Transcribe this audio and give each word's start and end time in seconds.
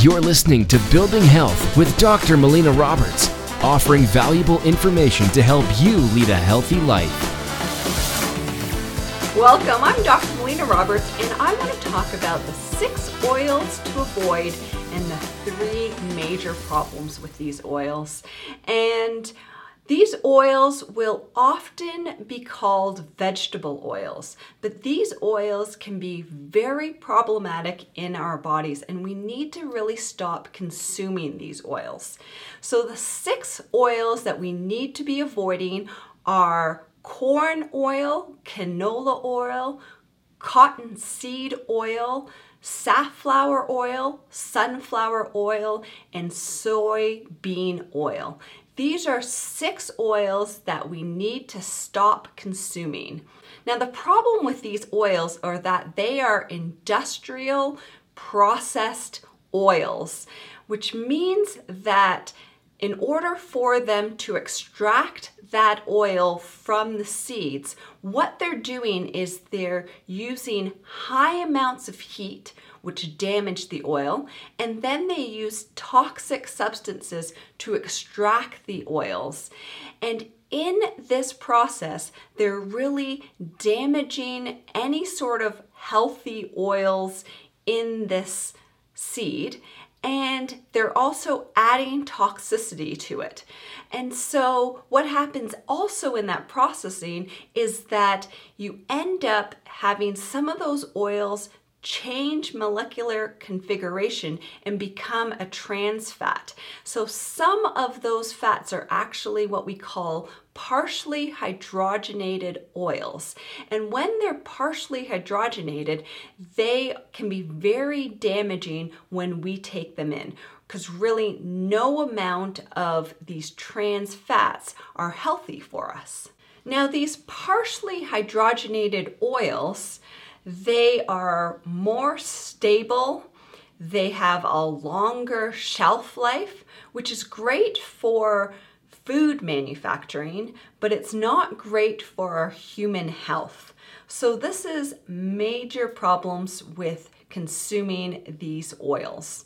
You're 0.00 0.20
listening 0.20 0.64
to 0.66 0.78
Building 0.92 1.24
Health 1.24 1.76
with 1.76 1.98
Dr. 1.98 2.36
Melina 2.36 2.70
Roberts, 2.70 3.30
offering 3.64 4.02
valuable 4.02 4.62
information 4.62 5.26
to 5.30 5.42
help 5.42 5.64
you 5.80 5.96
lead 5.96 6.28
a 6.28 6.36
healthy 6.36 6.76
life. 6.82 7.10
Welcome, 9.34 9.82
I'm 9.82 10.00
Dr. 10.04 10.32
Melina 10.36 10.66
Roberts, 10.66 11.12
and 11.20 11.32
I 11.42 11.52
want 11.54 11.72
to 11.72 11.80
talk 11.88 12.06
about 12.14 12.40
the 12.46 12.52
six 12.52 13.12
oils 13.24 13.80
to 13.80 14.00
avoid 14.02 14.54
and 14.92 15.04
the 15.06 15.16
three 15.50 15.92
major 16.14 16.54
problems 16.54 17.20
with 17.20 17.36
these 17.36 17.64
oils. 17.64 18.22
And 18.68 19.32
these 19.88 20.14
oils 20.22 20.84
will 20.84 21.30
often 21.34 22.22
be 22.26 22.40
called 22.40 23.16
vegetable 23.16 23.82
oils, 23.84 24.36
but 24.60 24.82
these 24.82 25.14
oils 25.22 25.76
can 25.76 25.98
be 25.98 26.22
very 26.22 26.92
problematic 26.92 27.86
in 27.94 28.14
our 28.14 28.36
bodies, 28.36 28.82
and 28.82 29.02
we 29.02 29.14
need 29.14 29.50
to 29.54 29.72
really 29.72 29.96
stop 29.96 30.52
consuming 30.52 31.38
these 31.38 31.64
oils. 31.64 32.18
So, 32.60 32.82
the 32.82 32.96
six 32.96 33.62
oils 33.74 34.24
that 34.24 34.38
we 34.38 34.52
need 34.52 34.94
to 34.96 35.04
be 35.04 35.20
avoiding 35.20 35.88
are 36.26 36.86
corn 37.02 37.70
oil, 37.72 38.36
canola 38.44 39.24
oil, 39.24 39.80
cottonseed 40.38 41.54
oil, 41.70 42.28
safflower 42.60 43.70
oil, 43.70 44.20
sunflower 44.28 45.30
oil, 45.34 45.82
and 46.12 46.30
soybean 46.30 47.86
oil. 47.94 48.38
These 48.78 49.08
are 49.08 49.20
six 49.20 49.90
oils 49.98 50.58
that 50.58 50.88
we 50.88 51.02
need 51.02 51.48
to 51.48 51.60
stop 51.60 52.28
consuming. 52.36 53.22
Now, 53.66 53.76
the 53.76 53.88
problem 53.88 54.46
with 54.46 54.62
these 54.62 54.86
oils 54.92 55.40
are 55.42 55.58
that 55.58 55.96
they 55.96 56.20
are 56.20 56.42
industrial 56.42 57.78
processed 58.14 59.22
oils, 59.52 60.28
which 60.68 60.94
means 60.94 61.58
that 61.66 62.32
in 62.78 62.94
order 63.00 63.34
for 63.34 63.80
them 63.80 64.16
to 64.16 64.36
extract 64.36 65.32
that 65.50 65.82
oil 65.88 66.38
from 66.38 66.98
the 66.98 67.04
seeds, 67.04 67.74
what 68.02 68.38
they're 68.38 68.58
doing 68.58 69.08
is 69.08 69.40
they're 69.50 69.86
using 70.06 70.72
high 70.82 71.36
amounts 71.42 71.88
of 71.88 71.98
heat 71.98 72.52
which 72.80 73.18
damage 73.18 73.68
the 73.68 73.82
oil, 73.84 74.26
and 74.58 74.82
then 74.82 75.08
they 75.08 75.20
use 75.20 75.66
toxic 75.74 76.46
substances 76.46 77.32
to 77.58 77.74
extract 77.74 78.66
the 78.66 78.84
oils. 78.88 79.50
And 80.00 80.26
in 80.50 80.78
this 80.96 81.32
process, 81.32 82.12
they're 82.36 82.60
really 82.60 83.30
damaging 83.58 84.60
any 84.74 85.04
sort 85.04 85.42
of 85.42 85.62
healthy 85.74 86.52
oils 86.56 87.24
in 87.66 88.06
this 88.06 88.54
seed 88.94 89.60
and 90.02 90.60
they're 90.72 90.96
also 90.96 91.48
adding 91.56 92.04
toxicity 92.04 92.98
to 92.98 93.20
it. 93.20 93.44
And 93.90 94.14
so, 94.14 94.84
what 94.88 95.06
happens 95.06 95.54
also 95.66 96.14
in 96.14 96.26
that 96.26 96.48
processing 96.48 97.30
is 97.54 97.84
that 97.84 98.28
you 98.56 98.80
end 98.88 99.24
up 99.24 99.54
having 99.64 100.14
some 100.14 100.48
of 100.48 100.58
those 100.58 100.86
oils 100.94 101.48
change 101.88 102.52
molecular 102.52 103.28
configuration 103.40 104.38
and 104.64 104.78
become 104.78 105.32
a 105.32 105.46
trans 105.46 106.12
fat. 106.12 106.52
So 106.84 107.06
some 107.06 107.64
of 107.64 108.02
those 108.02 108.30
fats 108.30 108.74
are 108.74 108.86
actually 108.90 109.46
what 109.46 109.64
we 109.64 109.74
call 109.74 110.28
partially 110.52 111.32
hydrogenated 111.32 112.58
oils. 112.76 113.34
And 113.70 113.90
when 113.90 114.18
they're 114.18 114.34
partially 114.34 115.06
hydrogenated, 115.06 116.04
they 116.56 116.94
can 117.14 117.30
be 117.30 117.40
very 117.40 118.06
damaging 118.06 118.90
when 119.08 119.40
we 119.40 119.56
take 119.56 119.96
them 119.96 120.12
in 120.12 120.34
because 120.66 120.90
really 120.90 121.40
no 121.42 122.02
amount 122.02 122.60
of 122.72 123.14
these 123.24 123.52
trans 123.52 124.14
fats 124.14 124.74
are 124.94 125.10
healthy 125.10 125.58
for 125.58 125.96
us. 125.96 126.28
Now, 126.66 126.86
these 126.86 127.16
partially 127.16 128.04
hydrogenated 128.04 129.14
oils 129.22 130.00
they 130.48 131.04
are 131.04 131.60
more 131.66 132.16
stable, 132.16 133.30
they 133.78 134.10
have 134.10 134.44
a 134.44 134.64
longer 134.64 135.52
shelf 135.52 136.16
life, 136.16 136.64
which 136.92 137.12
is 137.12 137.22
great 137.22 137.76
for 137.76 138.54
food 139.04 139.42
manufacturing, 139.42 140.54
but 140.80 140.90
it's 140.90 141.12
not 141.12 141.58
great 141.58 142.00
for 142.00 142.36
our 142.36 142.48
human 142.48 143.08
health. 143.08 143.74
So, 144.06 144.36
this 144.36 144.64
is 144.64 144.94
major 145.06 145.86
problems 145.86 146.64
with 146.64 147.10
consuming 147.28 148.36
these 148.38 148.72
oils. 148.82 149.44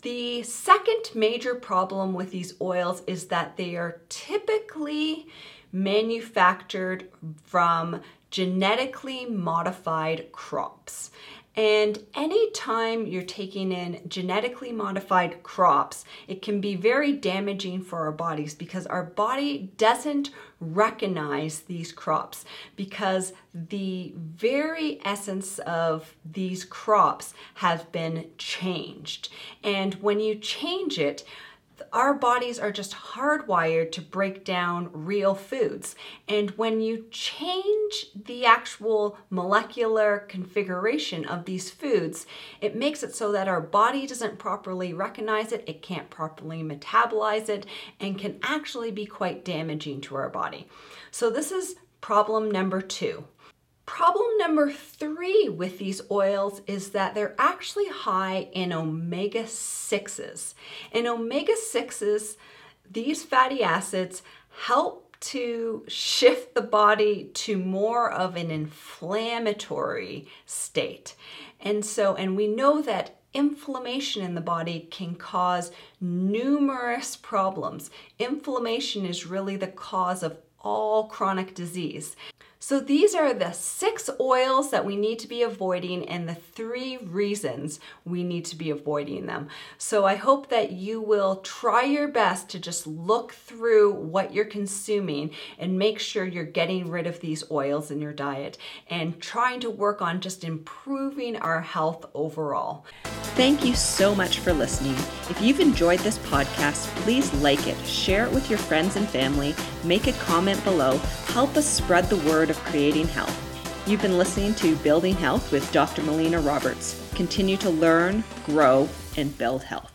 The 0.00 0.42
second 0.42 1.10
major 1.14 1.54
problem 1.54 2.14
with 2.14 2.30
these 2.30 2.54
oils 2.62 3.02
is 3.06 3.26
that 3.26 3.58
they 3.58 3.76
are 3.76 4.00
typically 4.08 5.26
manufactured 5.70 7.10
from 7.42 8.00
genetically 8.34 9.24
modified 9.26 10.32
crops. 10.32 11.12
And 11.54 12.00
anytime 12.16 13.06
you're 13.06 13.22
taking 13.22 13.70
in 13.70 14.00
genetically 14.08 14.72
modified 14.72 15.44
crops, 15.44 16.04
it 16.26 16.42
can 16.42 16.60
be 16.60 16.74
very 16.74 17.12
damaging 17.12 17.80
for 17.80 18.00
our 18.00 18.10
bodies 18.10 18.52
because 18.52 18.86
our 18.86 19.04
body 19.04 19.70
doesn't 19.76 20.30
recognize 20.58 21.60
these 21.60 21.92
crops 21.92 22.44
because 22.74 23.34
the 23.54 24.14
very 24.16 25.00
essence 25.04 25.60
of 25.60 26.16
these 26.24 26.64
crops 26.64 27.34
have 27.54 27.92
been 27.92 28.30
changed. 28.36 29.28
And 29.62 29.94
when 30.02 30.18
you 30.18 30.34
change 30.34 30.98
it, 30.98 31.22
our 31.92 32.14
bodies 32.14 32.58
are 32.58 32.72
just 32.72 32.92
hardwired 32.92 33.92
to 33.92 34.00
break 34.00 34.44
down 34.44 34.90
real 34.92 35.34
foods. 35.34 35.96
And 36.28 36.50
when 36.52 36.80
you 36.80 37.06
change 37.10 38.06
the 38.14 38.44
actual 38.46 39.18
molecular 39.30 40.26
configuration 40.28 41.24
of 41.24 41.44
these 41.44 41.70
foods, 41.70 42.26
it 42.60 42.76
makes 42.76 43.02
it 43.02 43.14
so 43.14 43.32
that 43.32 43.48
our 43.48 43.60
body 43.60 44.06
doesn't 44.06 44.38
properly 44.38 44.92
recognize 44.92 45.52
it, 45.52 45.64
it 45.66 45.82
can't 45.82 46.10
properly 46.10 46.62
metabolize 46.62 47.48
it, 47.48 47.66
and 48.00 48.18
can 48.18 48.38
actually 48.42 48.90
be 48.90 49.06
quite 49.06 49.44
damaging 49.44 50.00
to 50.02 50.16
our 50.16 50.28
body. 50.28 50.68
So, 51.10 51.30
this 51.30 51.50
is 51.52 51.76
problem 52.00 52.50
number 52.50 52.80
two. 52.82 53.24
Problem 53.94 54.26
number 54.38 54.72
three 54.72 55.48
with 55.48 55.78
these 55.78 56.02
oils 56.10 56.62
is 56.66 56.90
that 56.90 57.14
they're 57.14 57.36
actually 57.38 57.86
high 57.86 58.48
in 58.52 58.72
omega 58.72 59.44
6s. 59.44 60.54
And 60.90 61.06
omega 61.06 61.52
6s, 61.52 62.34
these 62.90 63.22
fatty 63.22 63.62
acids, 63.62 64.22
help 64.64 65.16
to 65.20 65.84
shift 65.86 66.56
the 66.56 66.60
body 66.60 67.30
to 67.34 67.56
more 67.56 68.10
of 68.10 68.34
an 68.34 68.50
inflammatory 68.50 70.26
state. 70.44 71.14
And 71.60 71.86
so, 71.86 72.16
and 72.16 72.36
we 72.36 72.48
know 72.48 72.82
that 72.82 73.20
inflammation 73.32 74.24
in 74.24 74.34
the 74.34 74.40
body 74.40 74.88
can 74.90 75.14
cause 75.14 75.70
numerous 76.00 77.14
problems. 77.14 77.92
Inflammation 78.18 79.06
is 79.06 79.24
really 79.24 79.54
the 79.54 79.68
cause 79.68 80.24
of 80.24 80.38
all 80.64 81.06
chronic 81.06 81.54
disease. 81.54 82.16
So 82.66 82.80
these 82.80 83.14
are 83.14 83.34
the 83.34 83.52
six 83.52 84.08
oils 84.18 84.70
that 84.70 84.86
we 84.86 84.96
need 84.96 85.18
to 85.18 85.28
be 85.28 85.42
avoiding 85.42 86.08
and 86.08 86.26
the 86.26 86.34
three 86.34 86.96
reasons 86.96 87.78
we 88.06 88.24
need 88.24 88.46
to 88.46 88.56
be 88.56 88.70
avoiding 88.70 89.26
them. 89.26 89.48
So 89.76 90.06
I 90.06 90.14
hope 90.14 90.48
that 90.48 90.72
you 90.72 90.98
will 90.98 91.36
try 91.42 91.82
your 91.82 92.08
best 92.08 92.48
to 92.48 92.58
just 92.58 92.86
look 92.86 93.32
through 93.32 93.92
what 93.92 94.32
you're 94.32 94.46
consuming 94.46 95.32
and 95.58 95.78
make 95.78 95.98
sure 95.98 96.24
you're 96.24 96.44
getting 96.44 96.90
rid 96.90 97.06
of 97.06 97.20
these 97.20 97.44
oils 97.50 97.90
in 97.90 98.00
your 98.00 98.14
diet 98.14 98.56
and 98.88 99.20
trying 99.20 99.60
to 99.60 99.68
work 99.68 100.00
on 100.00 100.22
just 100.22 100.42
improving 100.42 101.36
our 101.36 101.60
health 101.60 102.06
overall. 102.14 102.86
Thank 103.36 103.64
you 103.64 103.74
so 103.74 104.14
much 104.14 104.38
for 104.38 104.52
listening. 104.52 104.94
If 105.28 105.42
you've 105.42 105.58
enjoyed 105.58 105.98
this 106.00 106.18
podcast, 106.18 106.86
please 107.02 107.30
like 107.42 107.66
it, 107.66 107.76
share 107.84 108.26
it 108.26 108.32
with 108.32 108.48
your 108.48 108.60
friends 108.60 108.94
and 108.94 109.08
family, 109.08 109.56
make 109.82 110.06
a 110.06 110.12
comment 110.12 110.62
below, 110.62 110.98
help 111.26 111.56
us 111.56 111.68
spread 111.68 112.04
the 112.04 112.28
word 112.28 112.53
of 112.54 112.64
creating 112.64 113.08
health. 113.08 113.36
You've 113.86 114.02
been 114.02 114.18
listening 114.18 114.54
to 114.56 114.76
Building 114.76 115.14
Health 115.14 115.52
with 115.52 115.70
Dr. 115.72 116.02
Melina 116.02 116.40
Roberts. 116.40 117.10
Continue 117.14 117.56
to 117.58 117.70
learn, 117.70 118.24
grow, 118.46 118.88
and 119.16 119.36
build 119.36 119.62
health. 119.62 119.93